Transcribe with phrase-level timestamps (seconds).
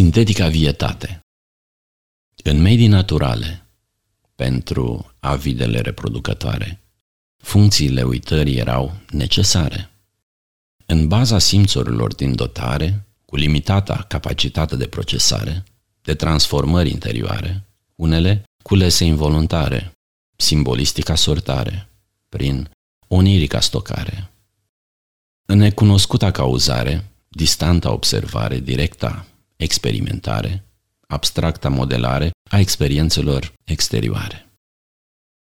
[0.00, 1.20] Sintetica vietate
[2.44, 3.66] În medii naturale,
[4.34, 6.80] pentru avidele reproducătoare,
[7.36, 9.90] funcțiile uitării erau necesare.
[10.86, 15.64] În baza simțurilor din dotare, cu limitata capacitate de procesare,
[16.02, 19.92] de transformări interioare, unele culese involuntare,
[20.36, 21.88] simbolistica sortare,
[22.28, 22.70] prin
[23.08, 24.30] onirica stocare.
[25.46, 29.24] În necunoscuta cauzare, distanta observare, directa
[29.60, 30.64] experimentare,
[31.06, 34.48] abstracta modelare a experiențelor exterioare.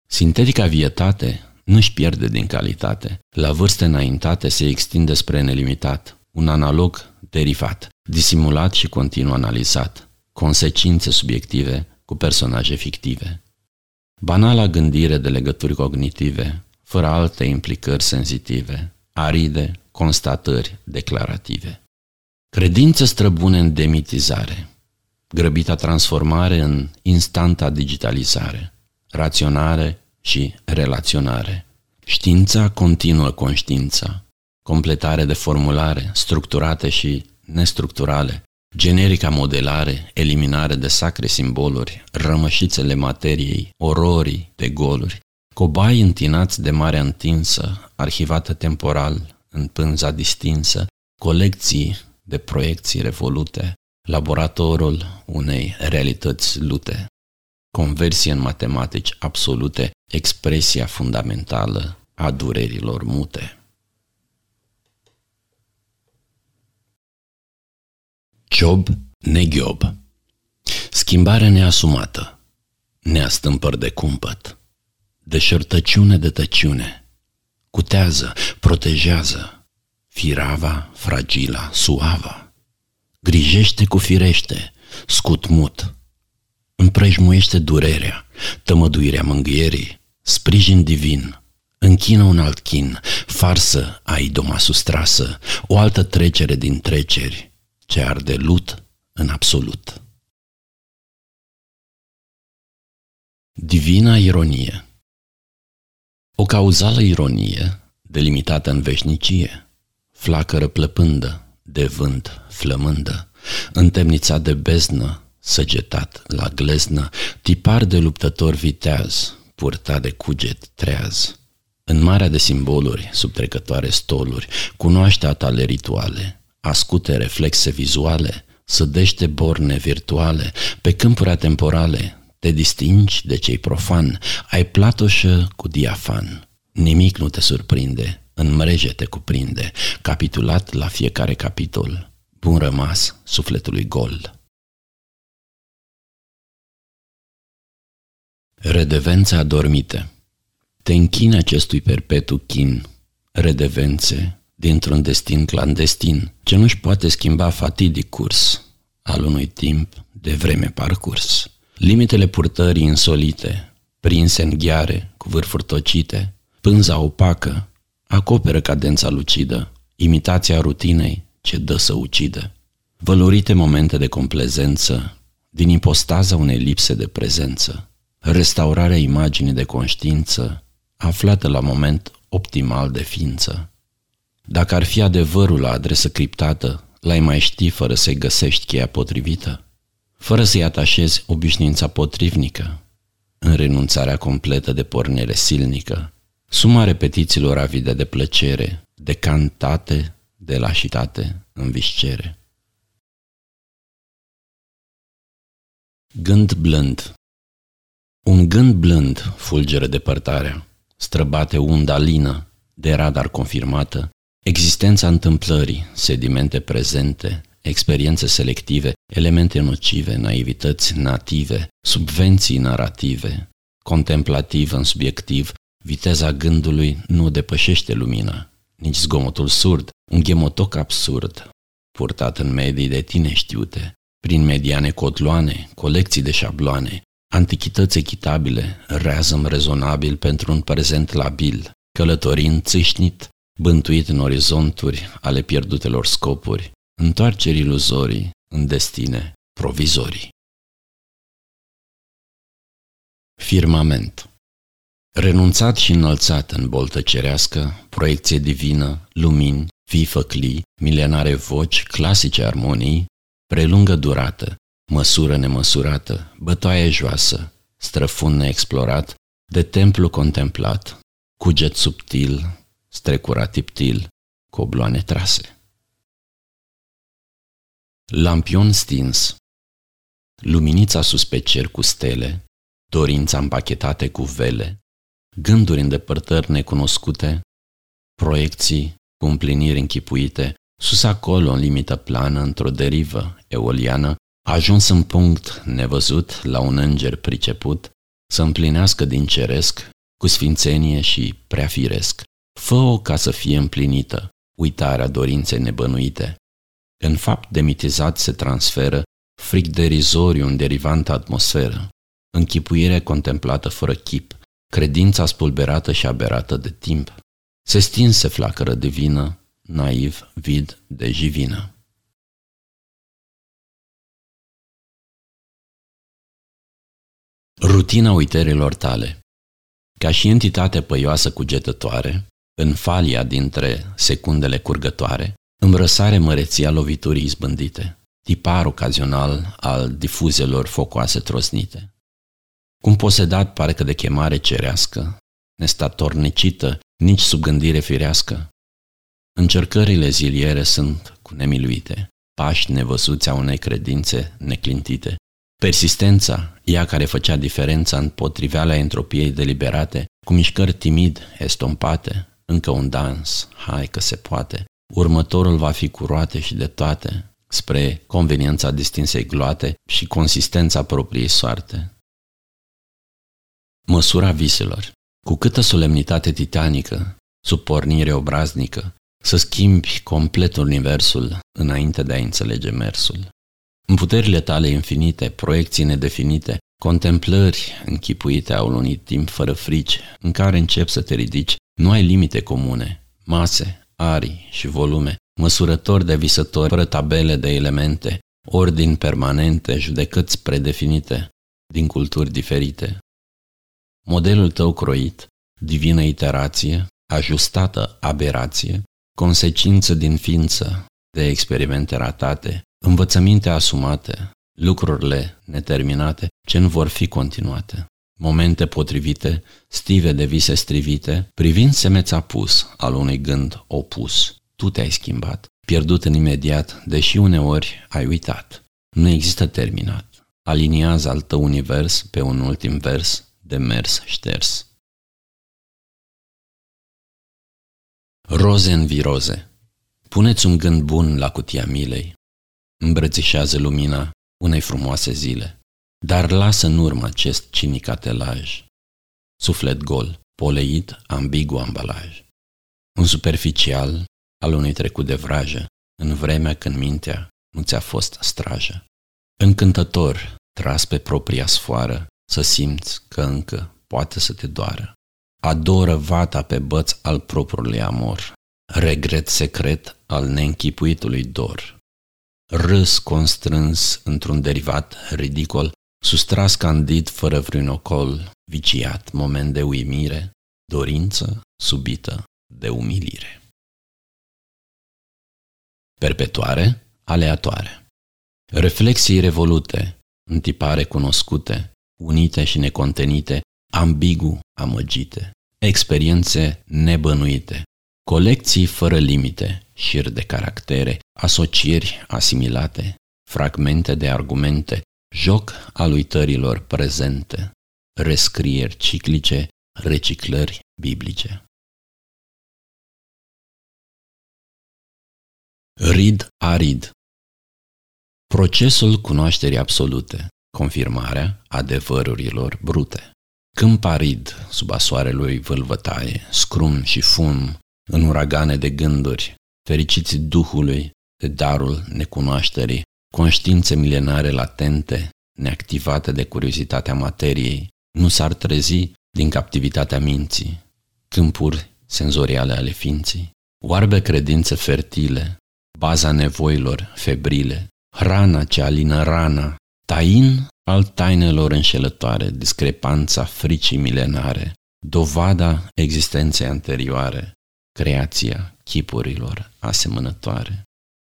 [0.08, 3.20] Sintetica vietate nu-și pierde din calitate.
[3.36, 11.12] La vârste înaintate se extinde spre nelimitat, un analog derivat, disimulat și continuu analizat, consecințe
[11.12, 13.42] subiective cu personaje fictive.
[14.22, 21.82] Banala gândire de legături cognitive, fără alte implicări senzitive, aride constatări declarative.
[22.50, 24.70] Credințe străbune în demitizare,
[25.28, 28.74] grăbita transformare în instanta digitalizare,
[29.10, 31.66] raționare și relaționare.
[32.06, 34.24] Știința continuă conștiința,
[34.62, 38.44] completare de formulare, structurate și nestructurale,
[38.76, 45.20] generica modelare, eliminare de sacre simboluri, rămășițele materiei, ororii de goluri,
[45.54, 50.88] cobai întinați de marea întinsă, arhivată temporal, în pânza distinsă,
[51.22, 53.74] colecții de proiecții revolute,
[54.08, 57.06] laboratorul unei realități lute,
[57.72, 63.60] conversie în matematici absolute, expresia fundamentală a durerilor mute.
[68.50, 69.82] Job neghiob
[70.92, 72.40] Schimbare neasumată,
[73.00, 74.58] neastâmpăr de cumpăt,
[75.20, 77.10] deșertăciune de tăciune,
[77.70, 79.59] cutează, protejează,
[80.10, 82.54] firava, fragila, suava,
[83.20, 84.74] grijește cu firește,
[85.08, 85.96] scutmut,
[86.76, 88.28] împrejmuiește durerea,
[88.64, 91.42] tămăduirea mângâierii, sprijin divin,
[91.78, 97.54] închină un alt chin, farsă a idoma sustrasă, o altă trecere din treceri,
[97.86, 100.02] ce arde lut în absolut.
[103.52, 104.86] Divina ironie.
[106.36, 109.69] O cauzală ironie, delimitată în veșnicie,
[110.20, 113.32] flacără plăpândă, de vânt flămândă,
[113.74, 117.10] întemnițat de beznă, săgetat la gleznă,
[117.42, 121.40] tipar de luptător viteaz, purtat de cuget treaz.
[121.84, 124.48] În marea de simboluri, subtrecătoare stoluri,
[124.78, 133.28] cunoaște a tale rituale, ascute reflexe vizuale, sădește borne virtuale, pe câmpuri atemporale, te distingi
[133.28, 134.20] de cei profan,
[134.50, 136.50] ai platoșă cu diafan.
[136.72, 139.72] Nimic nu te surprinde, în mreje te cuprinde,
[140.02, 144.40] capitulat la fiecare capitol, bun rămas sufletului gol.
[148.56, 150.10] Redevența adormite
[150.84, 152.86] Te închine acestui perpetu chin,
[153.32, 158.66] redevențe, dintr-un destin clandestin, ce nu-și poate schimba fatidic curs
[159.02, 161.52] al unui timp de vreme parcurs.
[161.76, 167.70] Limitele purtării insolite, prinse în ghiare, cu vârfuri tocite, pânza opacă,
[168.10, 172.52] acoperă cadența lucidă, imitația rutinei ce dă să ucidă.
[172.98, 175.18] Vălurite momente de complezență,
[175.50, 177.90] din ipostaza unei lipse de prezență,
[178.20, 180.64] restaurarea imaginii de conștiință,
[180.98, 183.72] aflată la moment optimal de ființă.
[184.46, 189.64] Dacă ar fi adevărul la adresă criptată, l-ai mai ști fără să-i găsești cheia potrivită?
[190.18, 192.84] Fără să-i atașezi obișnuința potrivnică?
[193.38, 196.14] În renunțarea completă de pornire silnică,
[196.52, 202.38] Suma repetițiilor avide de plăcere, de cantate, de lașitate în viscere.
[206.14, 207.14] Gând blând
[208.26, 210.68] Un gând blând fulgeră depărtarea,
[210.98, 214.10] străbate unda lină, de radar confirmată,
[214.46, 223.50] existența întâmplării, sedimente prezente, experiențe selective, elemente nocive, naivități native, subvenții narrative,
[223.84, 225.54] contemplativ în subiectiv,
[225.86, 231.50] Viteza gândului nu depășește lumina, nici zgomotul surd, un ghemotoc absurd,
[231.98, 237.02] purtat în medii de tine știute, prin mediane cotloane, colecții de șabloane,
[237.34, 243.30] antichități echitabile, reazăm rezonabil pentru un prezent labil, călătorind țâșnit,
[243.60, 246.72] bântuit în orizonturi ale pierdutelor scopuri,
[247.02, 250.30] întoarceri iluzorii în destine provizorii.
[253.42, 254.29] Firmament
[255.20, 263.06] Renunțat și înălțat în boltă cerească, proiecție divină, lumini, fii făclii, milenare voci, clasice armonii,
[263.46, 264.56] prelungă durată,
[264.92, 269.16] măsură nemăsurată, bătoaie joasă, străfund neexplorat,
[269.52, 271.00] de templu contemplat,
[271.38, 274.08] cuget subtil, strecurat tiptil,
[274.52, 275.62] cu obloane trase.
[278.06, 279.36] Lampion stins
[280.42, 282.46] Luminița sus pe cer cu stele,
[282.90, 284.79] dorința împachetate cu vele,
[285.42, 287.42] gânduri în depărtări necunoscute,
[288.16, 294.16] proiecții cu împliniri închipuite, sus acolo, în limită plană, într-o derivă eoliană,
[294.48, 297.92] a ajuns în punct nevăzut la un înger priceput
[298.34, 302.24] să împlinească din ceresc cu sfințenie și prea firesc.
[302.60, 306.36] Fă-o ca să fie împlinită, uitarea dorinței nebănuite.
[307.04, 309.04] În fapt demitizat se transferă
[309.42, 311.90] fric derizoriu în derivantă atmosferă,
[312.38, 314.39] închipuire contemplată fără chip,
[314.74, 317.16] credința spulberată și aberată de timp.
[317.68, 321.74] Se stinse flacără divină, naiv, vid de jivină.
[327.62, 329.20] Rutina uiterilor tale
[330.00, 332.28] Ca și entitate păioasă cugetătoare,
[332.62, 341.94] în falia dintre secundele curgătoare, îmbrăsare măreția loviturii izbândite, tipar ocazional al difuzelor focoase trosnite.
[342.84, 345.18] Cum posedat parcă de chemare cerească,
[345.56, 348.50] nestatornicită, nici sub gândire firească.
[349.40, 355.16] Încercările ziliere sunt cu nemiluite, pași nevăsuți a unei credințe neclintite.
[355.62, 362.90] Persistența, ea care făcea diferența în potriveala entropiei deliberate, cu mișcări timid, estompate, încă un
[362.90, 364.66] dans, hai că se poate.
[364.94, 371.28] Următorul va fi cu roate și de toate, spre conveniența distinsei gloate și consistența propriei
[371.28, 371.99] soarte.
[373.90, 374.92] Măsura viselor.
[375.26, 382.70] Cu câtă solemnitate titanică, sub pornire obraznică, să schimbi complet universul înainte de a înțelege
[382.70, 383.28] mersul.
[383.88, 390.58] În puterile tale infinite, proiecții nedefinite, contemplări închipuite au unui timp fără frici, în care
[390.58, 396.70] începi să te ridici, nu ai limite comune, mase, arii și volume, măsurători de visători
[396.70, 401.30] fără tabele de elemente, ordini permanente, judecăți predefinite,
[401.74, 403.00] din culturi diferite.
[404.06, 405.28] Modelul tău croit,
[405.62, 408.84] divină iterație, ajustată aberație,
[409.18, 410.86] consecință din ființă,
[411.18, 417.86] de experimente ratate, învățăminte asumate, lucrurile neterminate ce nu vor fi continuate.
[418.20, 424.36] Momente potrivite, stive de vise strivite, privind semeț apus al unui gând opus.
[424.56, 428.64] Tu te-ai schimbat, pierdut în imediat, deși uneori ai uitat.
[428.96, 430.28] Nu există terminat.
[430.44, 434.68] Aliniază al tău univers pe un ultim vers de mers șters.
[438.28, 439.50] Roze în viroze.
[440.10, 442.14] Puneți un gând bun la cutia milei.
[442.82, 444.12] Îmbrățișează lumina
[444.44, 445.60] unei frumoase zile.
[446.06, 448.66] Dar lasă în urmă acest cinic atelaj.
[449.42, 452.24] Suflet gol, poleit, ambigu ambalaj.
[453.00, 454.06] Un superficial
[454.46, 455.68] al unui trecut de vrajă,
[456.02, 458.86] în vremea când mintea nu ți-a fost strajă.
[459.44, 464.94] Încântător, tras pe propria sfoară, să simți că încă poate să te doară.
[465.42, 468.34] Adoră vata pe băț al propriului amor,
[468.74, 471.78] regret secret al neînchipuitului dor.
[472.52, 475.72] Râs constrâns într-un derivat ridicol,
[476.04, 480.32] sustras candid fără vreun ocol, viciat moment de uimire,
[480.66, 483.42] dorință subită de umilire.
[486.00, 487.86] Perpetuare, aleatoare.
[488.52, 491.72] Reflexii revolute, întipare cunoscute,
[492.04, 493.42] unite și necontenite,
[493.72, 497.64] ambigu amăgite, experiențe nebănuite,
[498.04, 502.96] colecții fără limite, șir de caractere, asocieri asimilate,
[503.30, 504.82] fragmente de argumente,
[505.16, 507.52] joc al uitărilor prezente,
[508.02, 509.48] rescrieri ciclice,
[509.84, 511.44] reciclări biblice.
[515.82, 516.92] Rid arid.
[518.28, 523.12] Procesul cunoașterii absolute, confirmarea adevărurilor brute.
[523.58, 527.58] Câmp arid sub asoarelui vâlvătaie, scrum și fum,
[527.92, 529.36] în uragane de gânduri,
[529.68, 530.92] fericiți Duhului
[531.22, 532.82] de darul necunoașterii,
[533.14, 540.64] conștiințe milenare latente, neactivate de curiozitatea materiei, nu s-ar trezi din captivitatea minții,
[541.08, 543.32] câmpuri senzoriale ale ființii,
[543.66, 545.38] oarbe credințe fertile,
[545.80, 549.56] baza nevoilor febrile, hrana ce alină rana,
[549.90, 554.54] tain al tainelor înșelătoare, discrepanța fricii milenare,
[554.86, 557.34] dovada existenței anterioare,
[557.72, 560.64] creația chipurilor asemănătoare.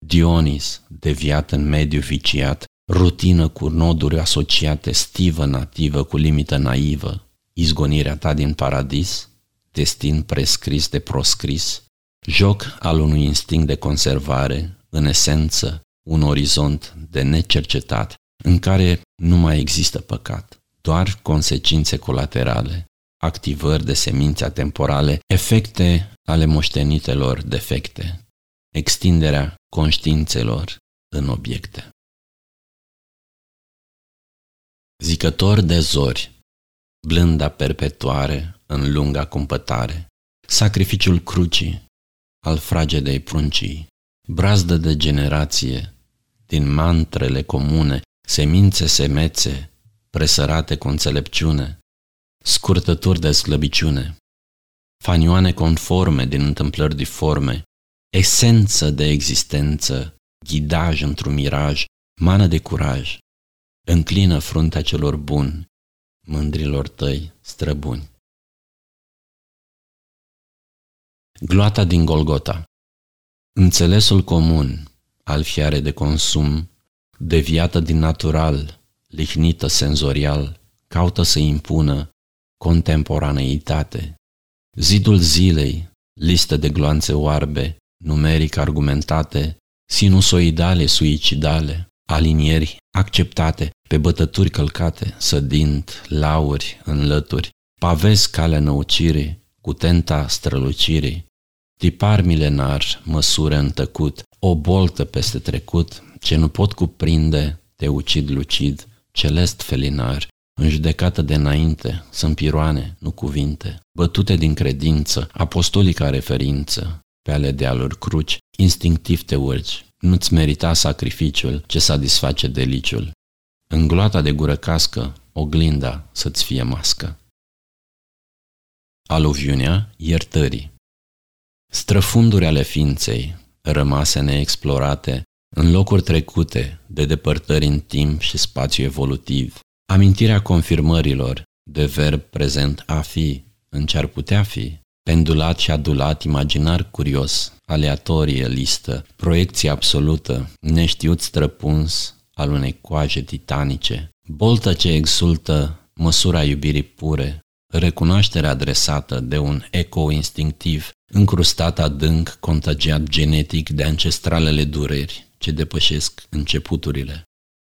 [0.06, 8.16] Dionis, deviat în mediu viciat, rutină cu noduri asociate, stivă nativă cu limită naivă, izgonirea
[8.16, 9.28] ta din paradis,
[9.70, 11.82] destin prescris de proscris,
[12.26, 18.14] joc al unui instinct de conservare, în esență, un orizont de necercetat,
[18.46, 22.84] în care nu mai există păcat, doar consecințe colaterale,
[23.22, 28.26] activări de semințe temporale, efecte ale moștenitelor defecte,
[28.74, 30.76] extinderea conștiințelor
[31.16, 31.90] în obiecte.
[35.02, 36.42] Zicător de zori,
[37.06, 40.06] blânda perpetuare în lunga cumpătare,
[40.48, 41.84] sacrificiul crucii,
[42.44, 43.86] al fragedei pruncii,
[44.28, 45.94] brazdă de generație,
[46.46, 49.72] din mantrele comune, semințe semețe,
[50.10, 51.78] presărate cu înțelepciune,
[52.44, 54.16] scurtături de slăbiciune,
[55.04, 57.62] fanioane conforme din întâmplări diforme,
[58.12, 60.16] esență de existență,
[60.46, 61.84] ghidaj într-un miraj,
[62.20, 63.18] mană de curaj,
[63.86, 65.66] înclină fruntea celor buni,
[66.26, 68.10] mândrilor tăi străbuni.
[71.40, 72.64] Gloata din Golgota
[73.52, 74.90] Înțelesul comun
[75.24, 76.70] al fiare de consum,
[77.18, 82.08] deviată din natural, lihnită senzorial, caută să impună
[82.58, 84.14] contemporaneitate.
[84.76, 85.88] Zidul zilei,
[86.20, 89.56] listă de gloanțe oarbe, numeric argumentate,
[89.90, 99.72] sinusoidale, suicidale, alinieri acceptate, pe bătături călcate, sădind lauri în lături, pavezi calea năucirii, cu
[99.72, 101.25] tenta strălucirii,
[101.76, 108.30] tipar milenar, măsură în tăcut, o boltă peste trecut, ce nu pot cuprinde, te ucid
[108.30, 110.28] lucid, celest felinar,
[110.60, 117.52] în judecată de înainte, sunt piroane, nu cuvinte, bătute din credință, apostolica referință, pe ale
[117.52, 123.10] dealuri cruci, instinctiv te urci, nu-ți merita sacrificiul ce satisface deliciul.
[123.68, 127.18] În gloata de gură cască, oglinda să-ți fie mască.
[129.08, 130.74] Aluviunea iertării
[131.72, 135.22] Străfunduri ale ființei, rămase neexplorate,
[135.56, 139.58] în locuri trecute de depărtări în timp și spațiu evolutiv,
[139.92, 146.22] amintirea confirmărilor de verb prezent a fi, în ce ar putea fi, pendulat și adulat
[146.22, 155.80] imaginar curios, aleatorie listă, proiecție absolută, neștiut străpuns al unei coaje titanice, boltă ce exultă
[155.94, 157.40] măsura iubirii pure,
[157.78, 166.26] recunoaștere adresată de un eco instinctiv, încrustat adânc, contagiat genetic de ancestralele dureri ce depășesc
[166.30, 167.22] începuturile.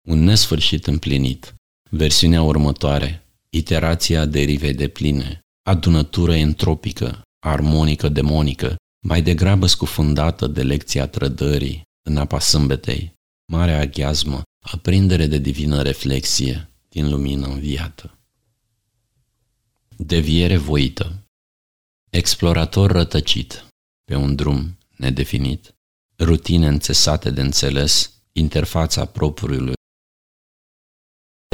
[0.08, 1.54] Un nesfârșit împlinit.
[1.90, 5.40] Versiunea următoare, iterația derivei de pline,
[5.70, 8.76] adunătură entropică, armonică demonică,
[9.06, 13.14] mai degrabă scufundată de lecția trădării în apa sâmbetei,
[13.52, 18.17] mare aghiazmă, aprindere de divină reflexie din lumină înviată.
[20.00, 21.24] Deviere voită.
[22.10, 23.66] Explorator rătăcit
[24.04, 25.74] pe un drum nedefinit,
[26.20, 29.74] rutine înțesate de înțeles, interfața propriului,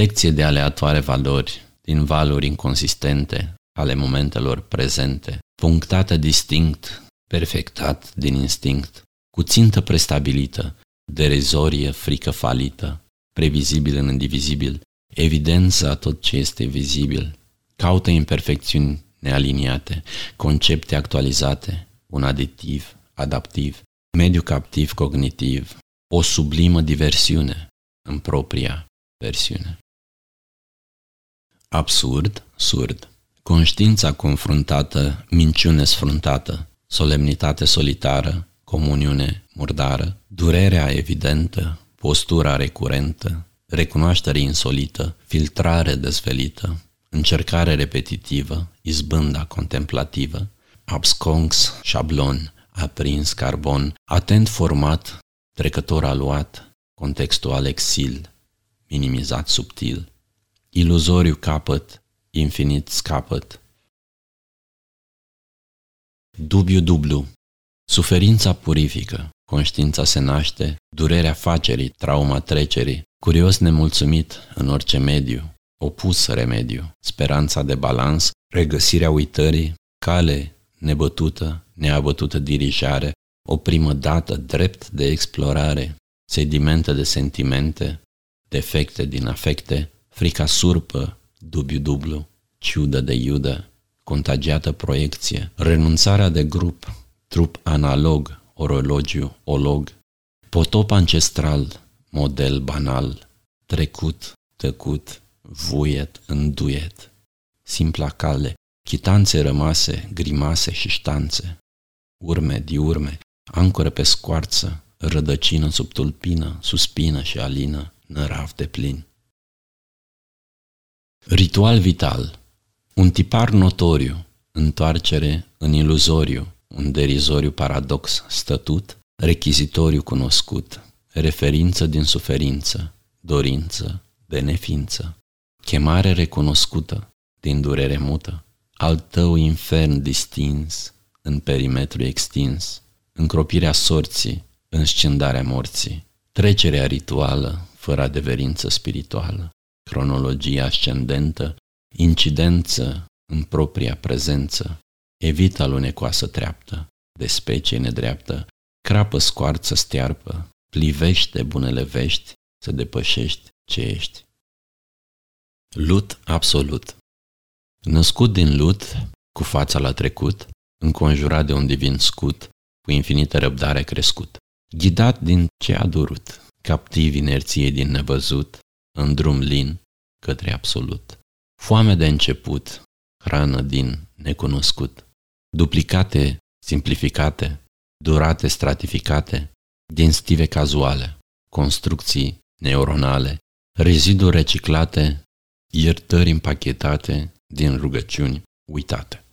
[0.02, 9.02] lecție de aleatoare valori din valuri inconsistente ale momentelor prezente, punctată distinct, perfectat din instinct,
[9.30, 10.76] cu țintă prestabilită,
[11.12, 14.82] derizorie, frică falită, previzibil în indivizibil,
[15.14, 17.42] evidență a tot ce este vizibil,
[17.84, 20.04] caută imperfecțiuni nealiniate,
[20.36, 23.82] concepte actualizate, un aditiv, adaptiv,
[24.18, 27.68] mediu captiv cognitiv, o sublimă diversiune
[28.10, 28.86] în propria
[29.18, 29.78] versiune.
[31.70, 33.10] Absurd, surd.
[33.42, 45.96] Conștiința confruntată, minciune sfruntată, solemnitate solitară, comuniune murdară, durerea evidentă, postura recurentă, recunoaștere insolită, filtrare
[45.96, 46.78] dezvelită,
[47.14, 50.48] încercare repetitivă, izbânda contemplativă,
[50.86, 55.20] absconx, șablon, aprins carbon, atent format,
[55.56, 58.34] trecător aluat, contextual exil,
[58.88, 60.12] minimizat subtil,
[60.70, 63.62] iluzoriu capăt, infinit scapăt.
[66.38, 67.28] Dubiu dublu.
[67.86, 75.53] Suferința purifică, conștiința se naște, durerea facerii, trauma trecerii, curios nemulțumit în orice mediu,
[75.84, 79.74] opus remediu, speranța de balans, regăsirea uitării,
[80.06, 83.12] cale nebătută, neabătută dirijare,
[83.50, 88.02] o primă dată drept de explorare, sedimente de sentimente,
[88.50, 93.70] defecte din afecte, frica surpă, dubiu dublu, ciudă de iudă,
[94.04, 96.94] contagiată proiecție, renunțarea de grup,
[97.28, 99.92] trup analog, orologiu, olog,
[100.54, 103.28] Potop ancestral, model banal,
[103.66, 107.12] trecut, tăcut, vuiet, înduiet,
[107.62, 108.54] simpla cale,
[108.88, 111.58] chitanțe rămase, grimase și ștanțe,
[112.24, 113.20] urme, diurme,
[113.52, 119.06] ancoră pe scoarță, rădăcină sub tulpină, suspină și alină, nărav de plin.
[121.26, 122.40] Ritual vital.
[122.94, 132.94] Un tipar notoriu, întoarcere în iluzoriu, un derizoriu paradox stătut, rechizitoriu cunoscut, referință din suferință,
[133.20, 135.23] dorință de neființă,
[135.64, 145.44] chemare recunoscută din durere mută, al tău infern distins în perimetru extins, încropirea sorții, înscindarea
[145.44, 149.50] morții, trecerea rituală fără adeverință spirituală,
[149.84, 151.56] cronologia ascendentă,
[151.96, 154.80] incidență în propria prezență,
[155.18, 156.88] evită alunecoasă treaptă,
[157.20, 158.48] de specie nedreaptă,
[158.82, 164.24] crapă scoarță stearpă, plivește bunele vești să depășești ce ești.
[165.74, 166.96] Lut absolut.
[167.86, 168.84] Născut din lut,
[169.32, 170.48] cu fața la trecut,
[170.84, 172.50] înconjurat de un divin scut,
[172.82, 174.38] cu infinită răbdare crescut,
[174.78, 178.60] ghidat din ce a durut, captiv inerției din nevăzut,
[178.98, 179.80] în drum lin
[180.26, 181.20] către absolut.
[181.62, 182.82] Foame de început,
[183.24, 185.06] hrană din necunoscut,
[185.58, 187.64] duplicate, simplificate,
[188.04, 189.52] durate, stratificate,
[189.94, 191.18] din stive cazuale,
[191.50, 193.38] construcții neuronale,
[193.80, 195.24] reziduri reciclate,
[195.76, 199.24] iertări împachetate din rugăciuni uitate.